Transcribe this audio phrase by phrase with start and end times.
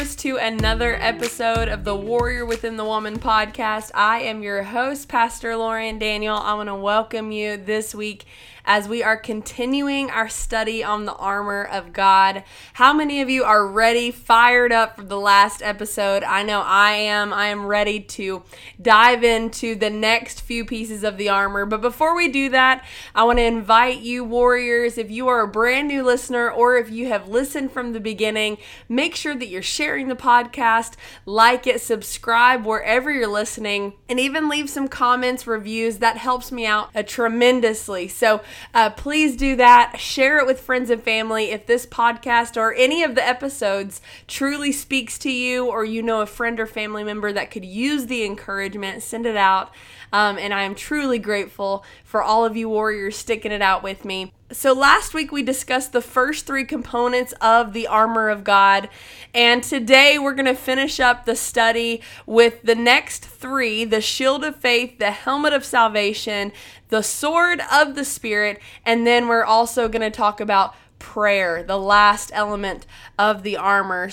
[0.00, 3.90] warriors, to another episode of the Warrior Within the Woman podcast.
[3.92, 6.36] I am your host, Pastor Lauren Daniel.
[6.36, 8.24] I want to welcome you this week
[8.72, 12.44] as we are continuing our study on the armor of God.
[12.74, 16.22] How many of you are ready, fired up for the last episode?
[16.22, 17.32] I know I am.
[17.32, 18.44] I am ready to
[18.80, 21.66] dive into the next few pieces of the armor.
[21.66, 25.48] But before we do that, I want to invite you, warriors, if you are a
[25.48, 28.56] brand new listener or if you have listened from the beginning,
[28.88, 30.92] make sure that you're sharing the podcast,
[31.26, 35.98] like it, subscribe wherever you're listening, and even leave some comments, reviews.
[35.98, 38.06] That helps me out tremendously.
[38.06, 38.42] So,
[38.74, 39.96] uh, please do that.
[39.98, 41.50] Share it with friends and family.
[41.50, 46.20] If this podcast or any of the episodes truly speaks to you, or you know
[46.20, 49.70] a friend or family member that could use the encouragement, send it out.
[50.12, 54.04] Um, and I am truly grateful for all of you warriors sticking it out with
[54.04, 54.32] me.
[54.52, 58.88] So, last week we discussed the first three components of the armor of God.
[59.32, 64.44] And today we're going to finish up the study with the next three the shield
[64.44, 66.50] of faith, the helmet of salvation,
[66.88, 71.78] the sword of the Spirit, and then we're also going to talk about prayer, the
[71.78, 72.86] last element
[73.18, 74.10] of the armor.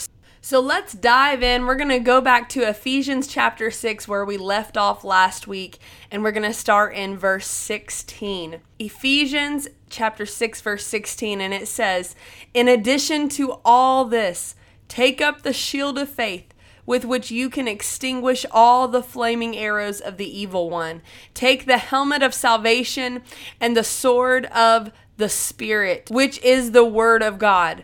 [0.47, 1.65] So let's dive in.
[1.65, 5.77] We're going to go back to Ephesians chapter 6, where we left off last week,
[6.09, 8.61] and we're going to start in verse 16.
[8.79, 12.15] Ephesians chapter 6, verse 16, and it says,
[12.53, 14.55] In addition to all this,
[14.87, 16.53] take up the shield of faith
[16.85, 21.01] with which you can extinguish all the flaming arrows of the evil one.
[21.33, 23.21] Take the helmet of salvation
[23.59, 27.83] and the sword of the Spirit, which is the Word of God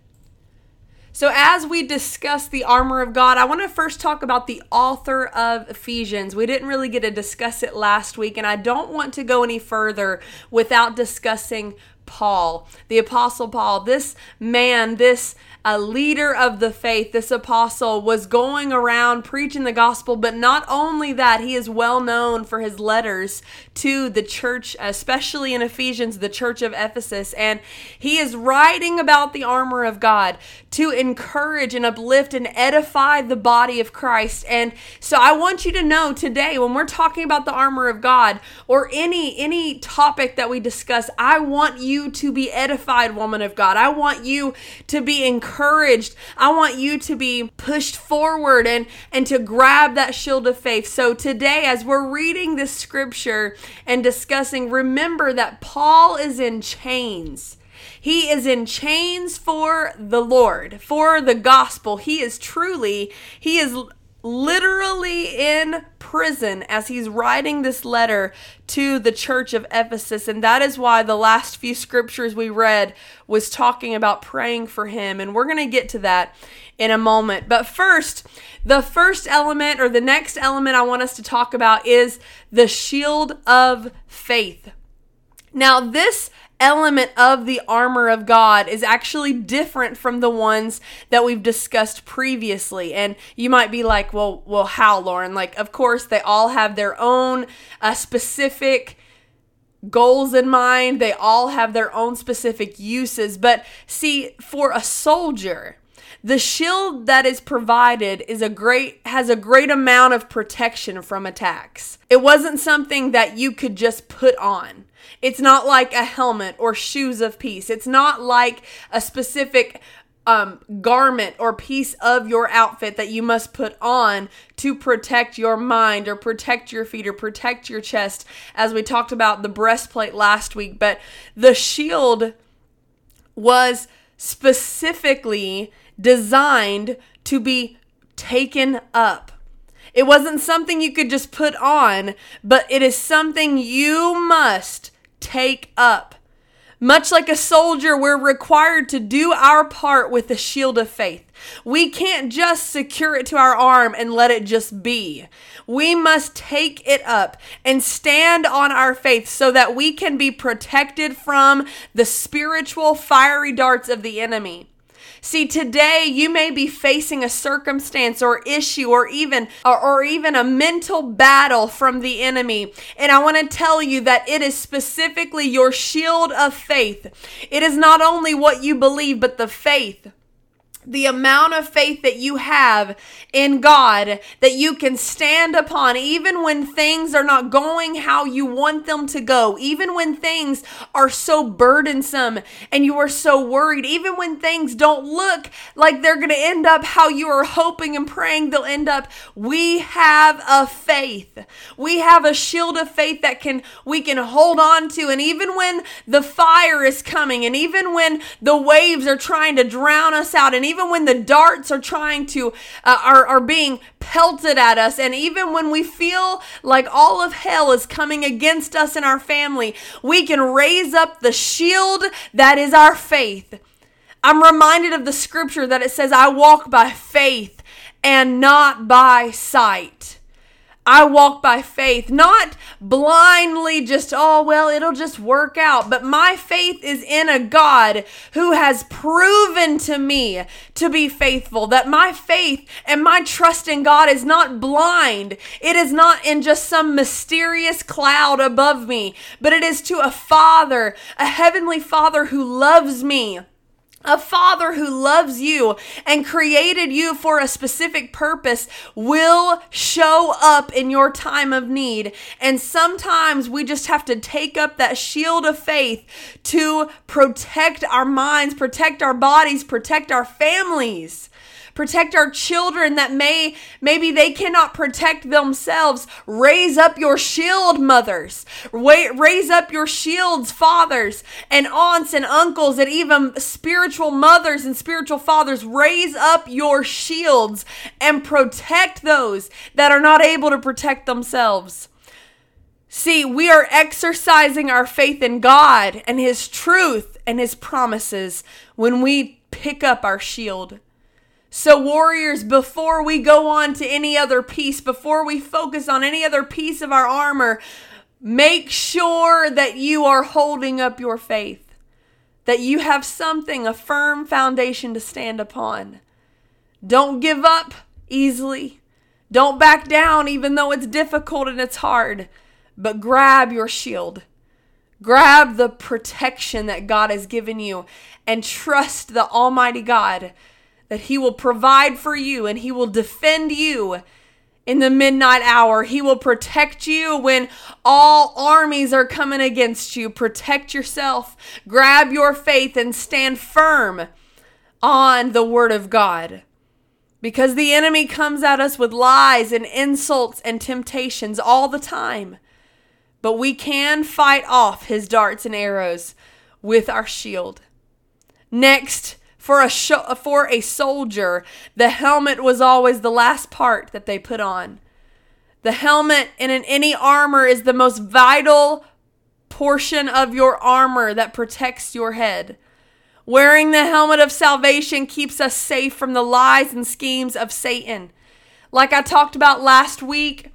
[1.13, 4.63] So, as we discuss the armor of God, I want to first talk about the
[4.71, 6.35] author of Ephesians.
[6.35, 9.43] We didn't really get to discuss it last week, and I don't want to go
[9.43, 13.81] any further without discussing Paul, the Apostle Paul.
[13.81, 19.71] This man, this a leader of the faith, this apostle, was going around preaching the
[19.71, 20.15] gospel.
[20.15, 25.53] But not only that, he is well known for his letters to the church, especially
[25.53, 27.33] in Ephesians, the church of Ephesus.
[27.33, 27.61] And
[27.97, 30.37] he is writing about the armor of God
[30.71, 34.45] to encourage and uplift and edify the body of Christ.
[34.47, 38.01] And so I want you to know today, when we're talking about the armor of
[38.01, 43.41] God or any any topic that we discuss, I want you to be edified, woman
[43.41, 43.77] of God.
[43.77, 44.53] I want you
[44.87, 46.15] to be encouraged.
[46.37, 50.87] I want you to be pushed forward and and to grab that shield of faith.
[50.87, 53.55] So today as we're reading this scripture
[53.85, 57.57] and discussing, remember that Paul is in chains.
[57.99, 61.97] He is in chains for the Lord, for the gospel.
[61.97, 63.75] He is truly, he is
[64.23, 68.33] literally in prison as he's writing this letter
[68.67, 70.27] to the church of Ephesus.
[70.27, 72.93] And that is why the last few scriptures we read
[73.27, 75.19] was talking about praying for him.
[75.19, 76.35] And we're going to get to that
[76.77, 77.47] in a moment.
[77.47, 78.27] But first,
[78.65, 82.19] the first element or the next element I want us to talk about is
[82.51, 84.71] the shield of faith.
[85.53, 86.29] Now, this
[86.61, 90.79] element of the armor of God is actually different from the ones
[91.09, 92.93] that we've discussed previously.
[92.93, 95.33] And you might be like, well, well, how, Lauren?
[95.33, 97.47] Like, of course, they all have their own
[97.81, 98.97] uh, specific
[99.89, 101.01] goals in mind.
[101.01, 103.37] They all have their own specific uses.
[103.37, 105.77] But see, for a soldier,
[106.23, 111.25] the shield that is provided is a great has a great amount of protection from
[111.25, 111.97] attacks.
[112.11, 114.85] It wasn't something that you could just put on.
[115.21, 117.69] It's not like a helmet or shoes of peace.
[117.69, 119.81] It's not like a specific
[120.27, 125.57] um, garment or piece of your outfit that you must put on to protect your
[125.57, 130.13] mind or protect your feet or protect your chest, as we talked about the breastplate
[130.13, 130.77] last week.
[130.77, 130.99] But
[131.35, 132.33] the shield
[133.35, 133.87] was
[134.17, 137.77] specifically designed to be
[138.15, 139.31] taken up.
[139.93, 145.71] It wasn't something you could just put on, but it is something you must take
[145.75, 146.15] up.
[146.83, 151.23] Much like a soldier, we're required to do our part with the shield of faith.
[151.63, 155.27] We can't just secure it to our arm and let it just be.
[155.67, 160.31] We must take it up and stand on our faith so that we can be
[160.31, 164.70] protected from the spiritual fiery darts of the enemy.
[165.23, 170.35] See, today you may be facing a circumstance or issue or even or, or, even
[170.35, 172.73] a mental battle from the enemy.
[172.97, 177.05] And I want to tell you that it is specifically your shield of faith.
[177.51, 180.11] It is not only what you believe, but the faith
[180.85, 182.97] the amount of faith that you have
[183.33, 188.45] in God that you can stand upon, even when things are not going how you
[188.45, 190.63] want them to go, even when things
[190.93, 192.39] are so burdensome
[192.71, 196.65] and you are so worried, even when things don't look like they're going to end
[196.65, 199.07] up how you are hoping and praying they'll end up.
[199.35, 201.45] We have a faith.
[201.77, 205.55] We have a shield of faith that can we can hold on to and even
[205.55, 210.33] when the fire is coming and even when the waves are trying to drown us
[210.33, 212.53] out and even when the darts are trying to
[212.85, 217.33] uh, are, are being pelted at us and even when we feel like all of
[217.33, 222.03] hell is coming against us and our family we can raise up the shield
[222.33, 223.59] that is our faith.
[224.23, 227.61] I'm reminded of the scripture that it says i walk by faith
[228.01, 230.20] and not by sight
[230.85, 235.91] I walk by faith, not blindly just, oh, well, it'll just work out.
[235.91, 240.43] But my faith is in a God who has proven to me
[240.75, 245.37] to be faithful, that my faith and my trust in God is not blind.
[245.61, 250.09] It is not in just some mysterious cloud above me, but it is to a
[250.09, 253.39] Father, a heavenly Father who loves me
[254.03, 255.75] a father who loves you
[256.05, 262.13] and created you for a specific purpose will show up in your time of need.
[262.39, 266.05] And sometimes we just have to take up that shield of faith
[266.43, 271.29] to protect our minds, protect our bodies, protect our families
[271.73, 276.07] protect our children that may maybe they cannot protect themselves.
[276.25, 278.45] Raise up your shield mothers.
[278.71, 285.19] Raise up your shields fathers and aunts and uncles and even spiritual mothers and spiritual
[285.19, 285.65] fathers.
[285.65, 287.65] Raise up your shields
[287.99, 291.87] and protect those that are not able to protect themselves.
[292.93, 298.43] See, we are exercising our faith in God and His truth and His promises
[298.75, 300.79] when we pick up our shield.
[301.53, 306.23] So, warriors, before we go on to any other piece, before we focus on any
[306.23, 307.59] other piece of our armor,
[308.21, 311.75] make sure that you are holding up your faith,
[312.45, 315.99] that you have something, a firm foundation to stand upon.
[316.87, 317.73] Don't give up
[318.07, 318.79] easily.
[319.29, 322.29] Don't back down, even though it's difficult and it's hard,
[322.77, 324.21] but grab your shield.
[325.01, 327.85] Grab the protection that God has given you
[328.25, 330.31] and trust the Almighty God
[330.91, 334.03] that He will provide for you and He will defend you
[334.65, 335.83] in the midnight hour.
[335.83, 337.47] He will protect you when
[337.85, 340.09] all armies are coming against you.
[340.09, 344.09] Protect yourself, grab your faith, and stand firm
[344.83, 346.41] on the Word of God.
[347.21, 352.35] Because the enemy comes at us with lies and insults and temptations all the time.
[353.21, 356.15] But we can fight off his darts and arrows
[356.61, 357.61] with our shield.
[358.51, 361.43] Next, for a for a soldier,
[361.75, 364.79] the helmet was always the last part that they put on.
[365.63, 368.85] The helmet in an, any armor is the most vital
[369.49, 372.55] portion of your armor that protects your head.
[373.25, 378.11] Wearing the helmet of salvation keeps us safe from the lies and schemes of Satan.
[378.71, 380.51] Like I talked about last week,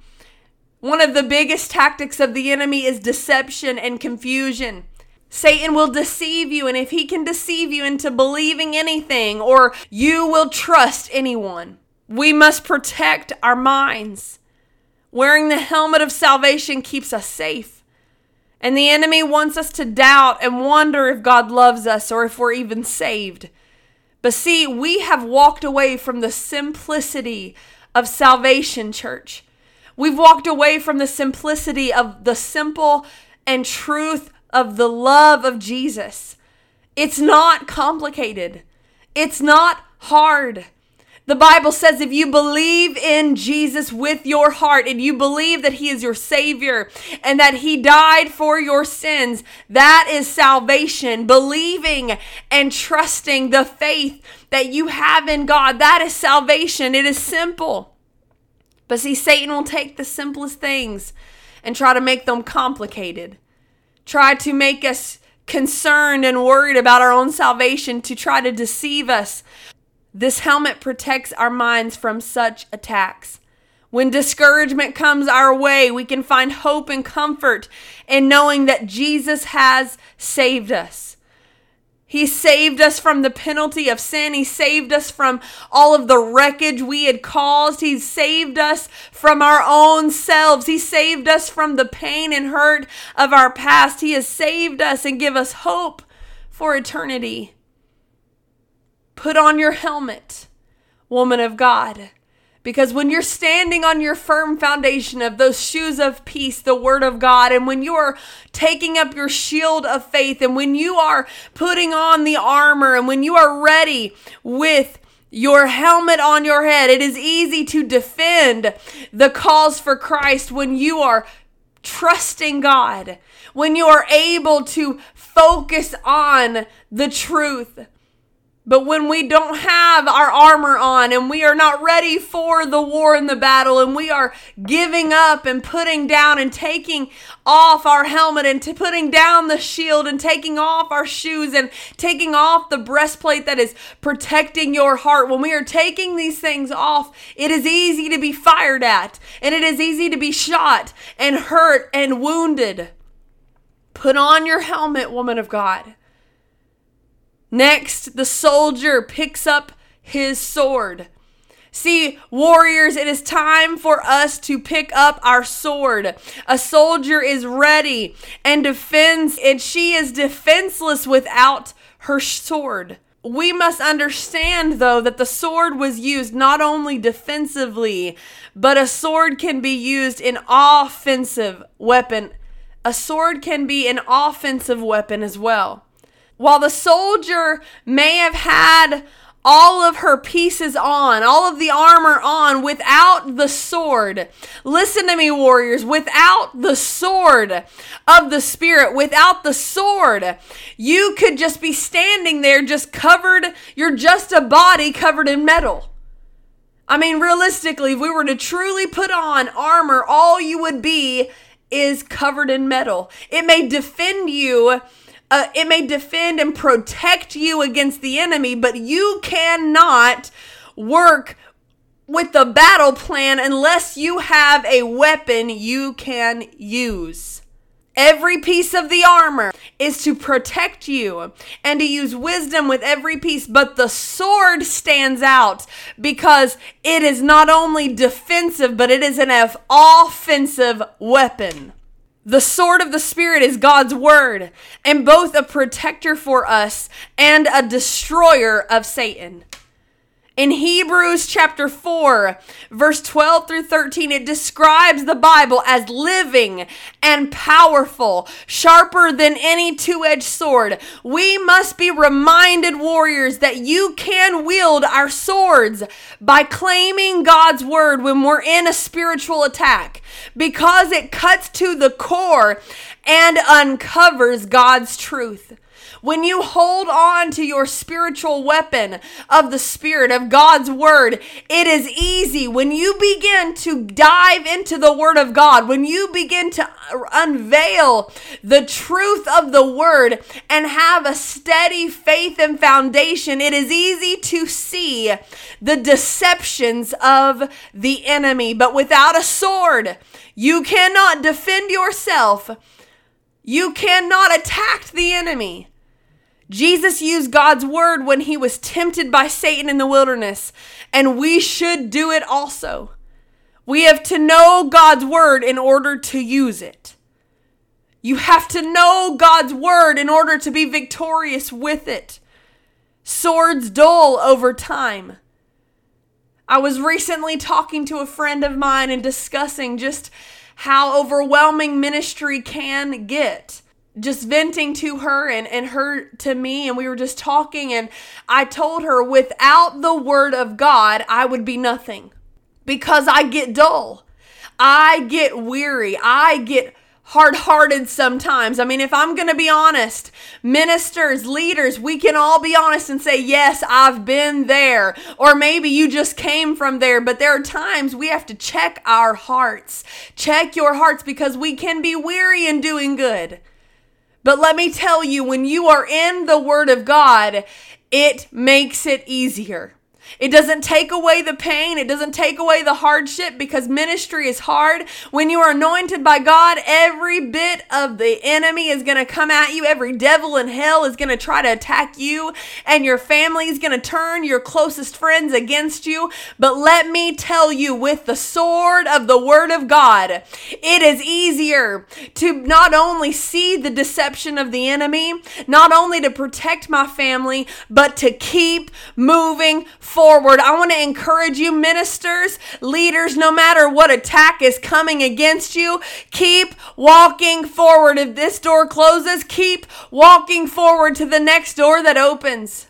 [0.79, 4.85] one of the biggest tactics of the enemy is deception and confusion.
[5.29, 10.25] Satan will deceive you, and if he can deceive you into believing anything, or you
[10.25, 14.39] will trust anyone, we must protect our minds.
[15.11, 17.83] Wearing the helmet of salvation keeps us safe.
[18.59, 22.39] And the enemy wants us to doubt and wonder if God loves us or if
[22.39, 23.49] we're even saved.
[24.21, 27.55] But see, we have walked away from the simplicity
[27.93, 29.43] of salvation, church.
[29.95, 33.05] We've walked away from the simplicity of the simple
[33.45, 36.35] and truth of the love of Jesus.
[36.95, 38.63] It's not complicated,
[39.13, 40.65] it's not hard.
[41.27, 45.73] The Bible says if you believe in Jesus with your heart and you believe that
[45.73, 46.89] He is your Savior
[47.21, 51.27] and that He died for your sins, that is salvation.
[51.27, 52.17] Believing
[52.49, 56.95] and trusting the faith that you have in God, that is salvation.
[56.95, 57.97] It is simple.
[58.87, 61.11] But see, Satan will take the simplest things
[61.61, 63.37] and try to make them complicated
[64.07, 69.09] try to make us concerned and worried about our own salvation to try to deceive
[69.09, 69.43] us.
[70.13, 73.39] This helmet protects our minds from such attacks.
[73.89, 77.69] When discouragement comes our way, we can find hope and comfort
[78.07, 81.16] in knowing that Jesus has saved us.
[82.09, 84.33] He saved us from the penalty of sin.
[84.33, 87.81] He saved us from all of the wreckage we had caused.
[87.81, 90.67] He saved us from our own selves.
[90.67, 92.87] He saved us from the pain and hurt
[93.17, 93.99] of our past.
[93.99, 96.01] He has saved us and give us hope
[96.49, 97.55] for eternity.
[99.15, 100.47] Put on your helmet,
[101.09, 102.11] woman of God.
[102.67, 107.01] Because when you're standing on your firm foundation of those shoes of peace, the word
[107.01, 108.17] of God, and when you are
[108.51, 113.07] taking up your shield of faith, and when you are putting on the armor, and
[113.07, 114.99] when you are ready with
[115.31, 118.73] your helmet on your head, it is easy to defend
[119.13, 121.25] the cause for Christ when you are
[121.83, 123.17] trusting God,
[123.53, 127.87] when you are able to focus on the truth.
[128.69, 132.81] But when we don't have our armor on and we are not ready for the
[132.81, 137.09] war and the battle and we are giving up and putting down and taking
[137.45, 141.71] off our helmet and to putting down the shield and taking off our shoes and
[141.95, 146.69] taking off the breastplate that is protecting your heart, when we are taking these things
[146.69, 150.91] off, it is easy to be fired at and it is easy to be shot
[151.17, 152.89] and hurt and wounded.
[153.93, 155.95] Put on your helmet, woman of God.
[157.57, 161.07] Next, the soldier picks up his sword.
[161.71, 166.15] See, warriors, it is time for us to pick up our sword.
[166.47, 172.99] A soldier is ready and defends, and she is defenseless without her sword.
[173.23, 178.15] We must understand, though, that the sword was used not only defensively,
[178.55, 182.33] but a sword can be used in offensive weapon.
[182.85, 185.86] A sword can be an offensive weapon as well.
[186.37, 189.03] While the soldier may have had
[189.49, 194.27] all of her pieces on, all of the armor on without the sword.
[194.65, 195.85] Listen to me, warriors.
[195.85, 197.63] Without the sword
[198.07, 200.37] of the Spirit, without the sword,
[200.75, 203.45] you could just be standing there, just covered.
[203.73, 205.89] You're just a body covered in metal.
[206.85, 211.29] I mean, realistically, if we were to truly put on armor, all you would be
[211.71, 213.09] is covered in metal.
[213.29, 214.81] It may defend you
[215.29, 220.31] uh, it may defend and protect you against the enemy, but you cannot
[220.75, 221.37] work
[222.07, 227.41] with the battle plan unless you have a weapon you can use.
[227.97, 233.17] Every piece of the armor is to protect you and to use wisdom with every
[233.17, 235.65] piece, but the sword stands out
[235.99, 239.31] because it is not only defensive, but it is an
[239.67, 241.73] offensive weapon.
[242.27, 244.51] The sword of the Spirit is God's word,
[244.83, 249.45] and both a protector for us and a destroyer of Satan.
[250.37, 252.37] In Hebrews chapter 4,
[252.69, 256.67] verse 12 through 13, it describes the Bible as living
[257.01, 260.77] and powerful, sharper than any two edged sword.
[261.03, 265.81] We must be reminded, warriors, that you can wield our swords
[266.21, 270.03] by claiming God's word when we're in a spiritual attack
[270.37, 272.61] because it cuts to the core
[273.07, 275.57] and uncovers God's truth.
[276.01, 281.67] When you hold on to your spiritual weapon of the Spirit, of God's Word, it
[281.67, 282.47] is easy.
[282.47, 286.69] When you begin to dive into the Word of God, when you begin to
[287.13, 288.11] unveil
[288.43, 294.19] the truth of the Word and have a steady faith and foundation, it is easy
[294.21, 295.15] to see
[295.61, 298.53] the deceptions of the enemy.
[298.53, 299.97] But without a sword,
[300.35, 302.49] you cannot defend yourself.
[303.43, 305.69] You cannot attack the enemy.
[306.49, 310.53] Jesus used God's word when he was tempted by Satan in the wilderness,
[310.93, 312.91] and we should do it also.
[313.65, 316.95] We have to know God's word in order to use it.
[318.01, 322.21] You have to know God's word in order to be victorious with it.
[323.03, 325.17] Swords dull over time.
[326.47, 330.09] I was recently talking to a friend of mine and discussing just
[330.55, 333.61] how overwhelming ministry can get
[333.99, 337.89] just venting to her and, and her to me and we were just talking and
[338.29, 342.11] i told her without the word of god i would be nothing
[342.65, 344.03] because i get dull.
[344.59, 345.97] I get weary.
[346.01, 346.73] I get
[347.03, 348.59] hard-hearted sometimes.
[348.59, 350.11] I mean if i'm gonna be honest
[350.43, 354.93] ministers leaders we can all be honest and say yes i've been there.
[355.17, 358.81] Or maybe you just came from there but there are times we have to check
[358.85, 359.85] our hearts.
[360.15, 363.39] Check your hearts because we can be weary in doing good
[364.27, 367.45] but let me tell you, when you are in the Word of God,
[367.91, 369.76] it makes it easier.
[370.19, 371.77] It doesn't take away the pain.
[371.77, 374.87] It doesn't take away the hardship because ministry is hard.
[375.11, 379.29] When you are anointed by God, every bit of the enemy is going to come
[379.29, 379.65] at you.
[379.65, 382.33] Every devil in hell is going to try to attack you,
[382.65, 386.11] and your family is going to turn your closest friends against you.
[386.39, 391.01] But let me tell you, with the sword of the Word of God, it is
[391.01, 391.85] easier
[392.15, 395.13] to not only see the deception of the enemy,
[395.47, 399.96] not only to protect my family, but to keep moving forward.
[399.97, 405.81] I want to encourage you, ministers, leaders, no matter what attack is coming against you,
[406.11, 407.97] keep walking forward.
[407.97, 412.67] If this door closes, keep walking forward to the next door that opens.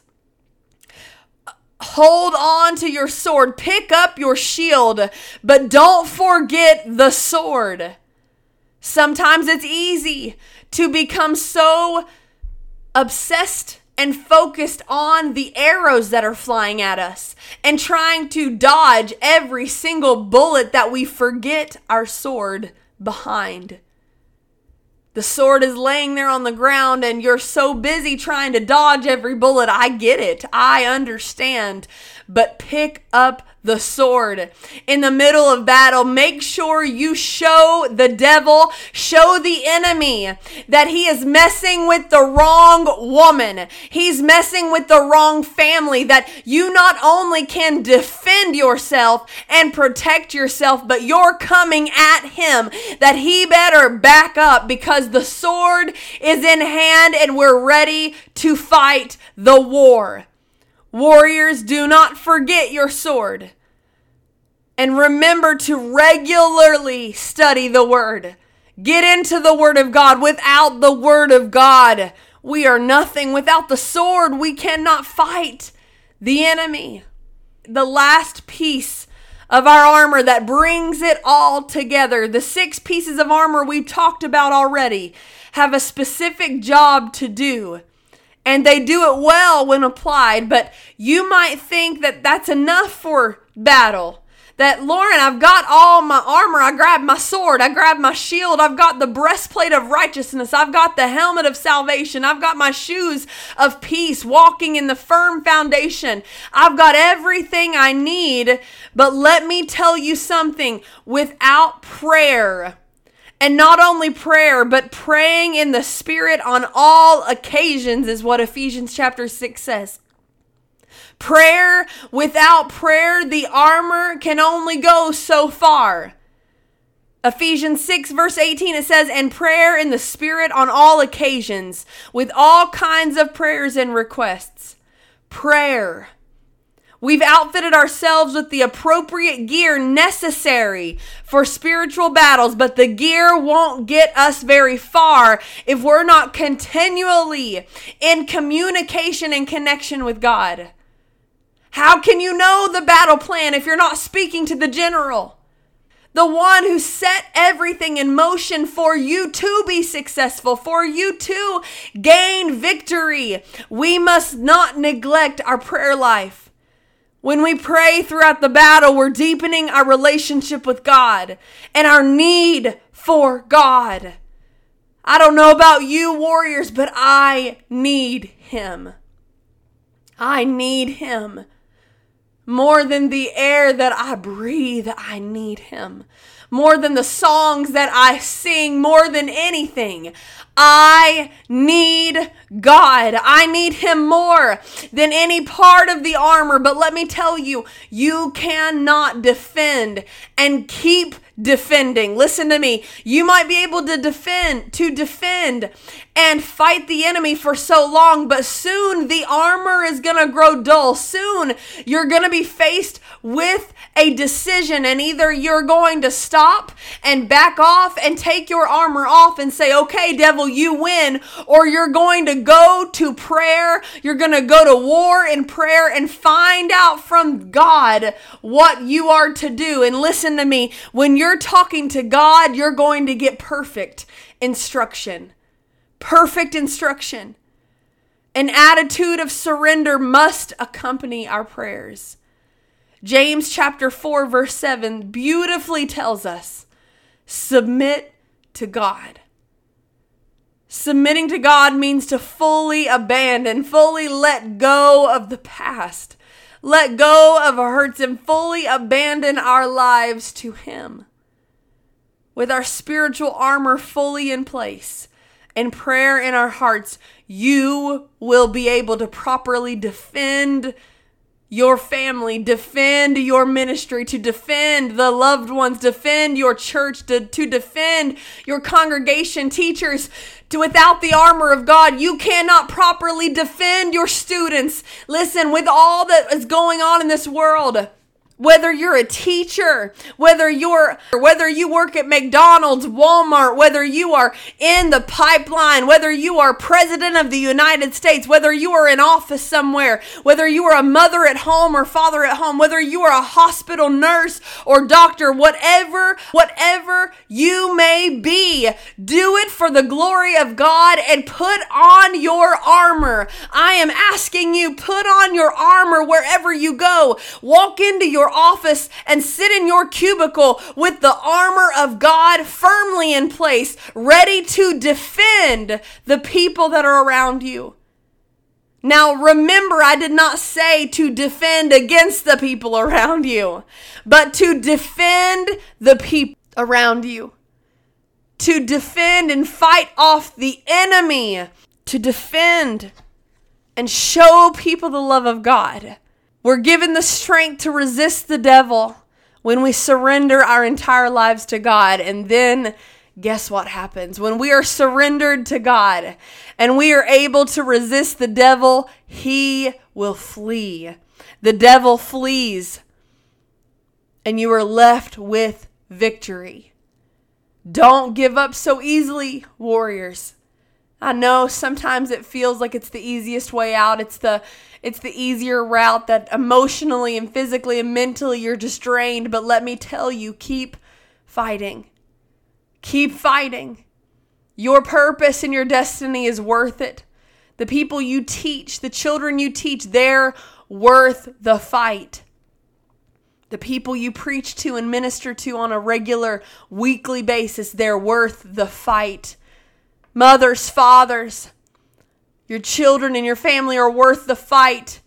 [1.82, 3.58] Hold on to your sword.
[3.58, 5.10] Pick up your shield,
[5.44, 7.98] but don't forget the sword.
[8.80, 10.38] Sometimes it's easy
[10.72, 12.08] to become so
[12.96, 19.14] obsessed and focused on the arrows that are flying at us and trying to dodge
[19.22, 23.80] every single bullet that we forget our sword behind.
[25.18, 29.08] The sword is laying there on the ground, and you're so busy trying to dodge
[29.08, 29.68] every bullet.
[29.68, 30.46] I get it.
[30.54, 31.88] I understand.
[32.30, 34.50] But pick up the sword
[34.88, 36.04] in the middle of battle.
[36.04, 40.38] Make sure you show the devil, show the enemy
[40.70, 43.68] that he is messing with the wrong woman.
[43.90, 46.04] He's messing with the wrong family.
[46.06, 52.70] That you not only can defend yourself and protect yourself, but you're coming at him.
[53.00, 54.68] That he better back up
[55.08, 60.26] because the sword is in hand and we're ready to fight the war.
[60.92, 63.52] Warriors, do not forget your sword.
[64.78, 68.36] And remember to regularly study the Word.
[68.82, 70.22] Get into the Word of God.
[70.22, 73.34] Without the Word of God, we are nothing.
[73.34, 75.72] Without the sword, we cannot fight
[76.22, 77.04] the enemy.
[77.68, 79.07] The last piece
[79.50, 84.24] of our armor that brings it all together, the six pieces of armor we talked
[84.24, 85.14] about already,
[85.54, 87.82] have a specific job to do
[88.48, 93.44] and they do it well when applied, but you might think that that's enough for
[93.58, 94.24] battle.
[94.58, 96.60] That, Lauren, I've got all my armor.
[96.60, 97.62] I grabbed my sword.
[97.62, 98.60] I grabbed my shield.
[98.60, 100.52] I've got the breastplate of righteousness.
[100.52, 102.26] I've got the helmet of salvation.
[102.26, 106.24] I've got my shoes of peace, walking in the firm foundation.
[106.54, 108.60] I've got everything I need.
[108.96, 112.78] But let me tell you something without prayer,
[113.40, 118.96] and not only prayer, but praying in the Spirit on all occasions is what Ephesians
[118.96, 120.00] chapter 6 says.
[121.20, 126.14] Prayer, without prayer, the armor can only go so far.
[127.24, 132.32] Ephesians 6, verse 18, it says, And prayer in the Spirit on all occasions, with
[132.36, 134.76] all kinds of prayers and requests.
[135.30, 136.10] Prayer.
[137.00, 143.86] We've outfitted ourselves with the appropriate gear necessary for spiritual battles, but the gear won't
[143.86, 147.68] get us very far if we're not continually
[148.00, 150.70] in communication and connection with God.
[151.78, 155.38] How can you know the battle plan if you're not speaking to the general?
[156.14, 161.62] The one who set everything in motion for you to be successful, for you to
[162.02, 163.44] gain victory.
[163.70, 166.50] We must not neglect our prayer life.
[167.22, 171.38] When we pray throughout the battle, we're deepening our relationship with God
[171.76, 174.16] and our need for God.
[175.06, 178.94] I don't know about you, warriors, but I need Him.
[180.18, 181.46] I need Him.
[182.48, 186.06] More than the air that I breathe, I need Him
[186.50, 190.14] more than the songs that I sing, more than anything.
[190.56, 193.16] I need God.
[193.22, 196.60] I need Him more than any part of the armor.
[196.60, 200.04] But let me tell you, you cannot defend
[200.38, 202.16] and keep defending.
[202.16, 202.84] Listen to me.
[203.04, 205.70] You might be able to defend, to defend
[206.16, 210.62] and fight the enemy for so long, but soon the armor is going to grow
[210.62, 210.96] dull.
[210.96, 211.54] Soon
[211.86, 216.72] you're going to be faced with a decision, and either you're going to stop
[217.04, 221.68] and back off and take your armor off and say, okay, devil, you win, or
[221.68, 223.82] you're going to go to prayer.
[224.02, 229.08] You're going to go to war in prayer and find out from God what you
[229.08, 229.84] are to do.
[229.84, 234.06] And listen to me, when you're talking to God, you're going to get perfect
[234.40, 235.34] instruction
[236.00, 237.36] perfect instruction.
[238.36, 242.18] An attitude of surrender must accompany our prayers.
[243.04, 246.66] James chapter 4 verse 7 beautifully tells us
[247.26, 248.14] submit
[248.54, 249.22] to God.
[250.68, 256.18] Submitting to God means to fully abandon, fully let go of the past
[256.62, 261.06] let go of our hurts and fully abandon our lives to Him.
[262.36, 265.08] With our spiritual armor fully in place
[265.56, 270.74] and prayer in our hearts, you will be able to properly defend
[271.50, 277.50] your family, defend your ministry, to defend the loved ones, defend your church, to, to
[277.50, 280.10] defend your congregation, teachers.
[280.50, 284.84] To without the armor of God, you cannot properly defend your students.
[285.08, 287.90] Listen, with all that is going on in this world,
[288.38, 294.34] whether you're a teacher, whether you're whether you work at McDonald's, Walmart, whether you are
[294.60, 299.00] in the pipeline, whether you are president of the United States, whether you are in
[299.00, 303.02] office somewhere, whether you are a mother at home or father at home, whether you
[303.02, 308.70] are a hospital nurse or doctor, whatever, whatever you may be,
[309.04, 313.28] do it for the glory of God and put on your armor.
[313.52, 317.20] I am asking you, put on your armor wherever you go.
[317.42, 322.46] Walk into your your office and sit in your cubicle with the armor of God
[322.46, 327.76] firmly in place, ready to defend the people that are around you.
[328.84, 333.64] Now, remember, I did not say to defend against the people around you,
[334.06, 337.34] but to defend the people around you.
[338.40, 341.48] To defend and fight off the enemy.
[341.86, 342.92] To defend
[343.76, 345.98] and show people the love of God.
[346.48, 348.96] We're given the strength to resist the devil
[349.42, 352.00] when we surrender our entire lives to God.
[352.00, 352.74] And then
[353.20, 354.18] guess what happens?
[354.18, 356.16] When we are surrendered to God
[356.58, 360.96] and we are able to resist the devil, he will flee.
[361.42, 362.80] The devil flees,
[364.24, 366.72] and you are left with victory.
[367.70, 370.37] Don't give up so easily, warriors.
[371.02, 374.02] I know sometimes it feels like it's the easiest way out.
[374.02, 374.42] It's the
[374.82, 379.64] it's the easier route that emotionally and physically and mentally you're just drained, but let
[379.64, 380.78] me tell you, keep
[381.26, 381.90] fighting.
[382.82, 383.84] Keep fighting.
[384.56, 387.04] Your purpose and your destiny is worth it.
[387.58, 390.34] The people you teach, the children you teach, they're
[390.70, 392.24] worth the fight.
[393.50, 398.44] The people you preach to and minister to on a regular weekly basis, they're worth
[398.46, 399.38] the fight
[400.18, 401.52] mothers, fathers,
[402.48, 405.00] your children and your family are worth the fight.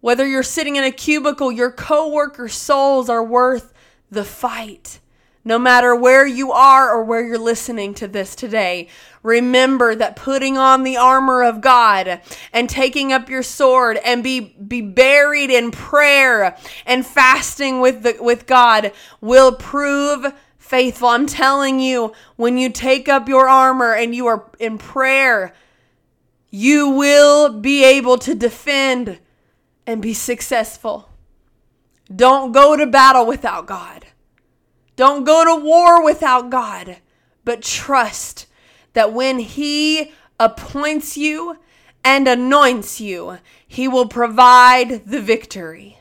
[0.00, 3.74] Whether you're sitting in a cubicle, your coworker souls are worth
[4.10, 5.00] the fight.
[5.44, 8.88] No matter where you are or where you're listening to this today,
[9.22, 14.40] remember that putting on the armor of God and taking up your sword and be,
[14.40, 16.56] be buried in prayer
[16.86, 20.32] and fasting with, the, with God will prove
[20.64, 21.08] faithful.
[21.08, 25.54] I'm telling you, when you take up your armor and you are in prayer,
[26.50, 29.18] you will be able to defend
[29.86, 31.10] and be successful.
[32.14, 34.06] Don't go to battle without God.
[34.96, 36.96] Don't go to war without God,
[37.44, 38.46] but trust
[38.94, 41.58] that when He appoints you
[42.02, 45.98] and anoints you, He will provide the victory.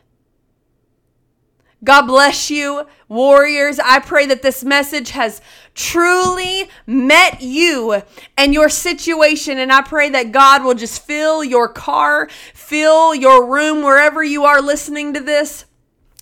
[1.84, 3.80] God bless you, warriors.
[3.80, 5.42] I pray that this message has
[5.76, 8.02] truly met you
[8.38, 9.58] and your situation.
[9.58, 14.46] And I pray that God will just fill your car, fill your room, wherever you
[14.46, 15.66] are listening to this.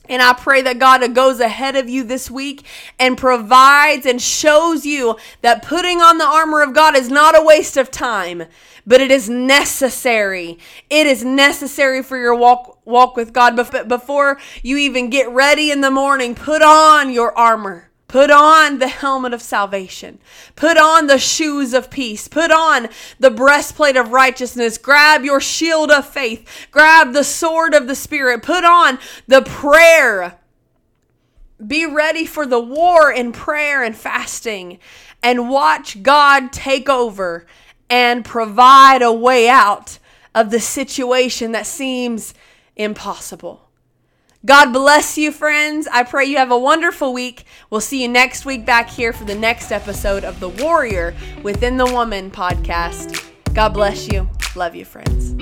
[0.09, 2.65] And I pray that God goes ahead of you this week
[2.99, 7.45] and provides and shows you that putting on the armor of God is not a
[7.45, 8.43] waste of time,
[8.85, 10.57] but it is necessary.
[10.89, 13.55] It is necessary for your walk walk with God.
[13.55, 17.90] But before you even get ready in the morning, put on your armor.
[18.11, 20.19] Put on the helmet of salvation.
[20.57, 22.27] Put on the shoes of peace.
[22.27, 22.89] Put on
[23.21, 24.77] the breastplate of righteousness.
[24.77, 26.67] Grab your shield of faith.
[26.71, 28.43] Grab the sword of the Spirit.
[28.43, 30.37] Put on the prayer.
[31.65, 34.79] Be ready for the war in prayer and fasting
[35.23, 37.45] and watch God take over
[37.89, 39.99] and provide a way out
[40.35, 42.33] of the situation that seems
[42.75, 43.70] impossible.
[44.45, 45.87] God bless you, friends.
[45.91, 47.45] I pray you have a wonderful week.
[47.69, 51.77] We'll see you next week back here for the next episode of the Warrior Within
[51.77, 53.31] the Woman podcast.
[53.53, 54.29] God bless you.
[54.55, 55.40] Love you, friends.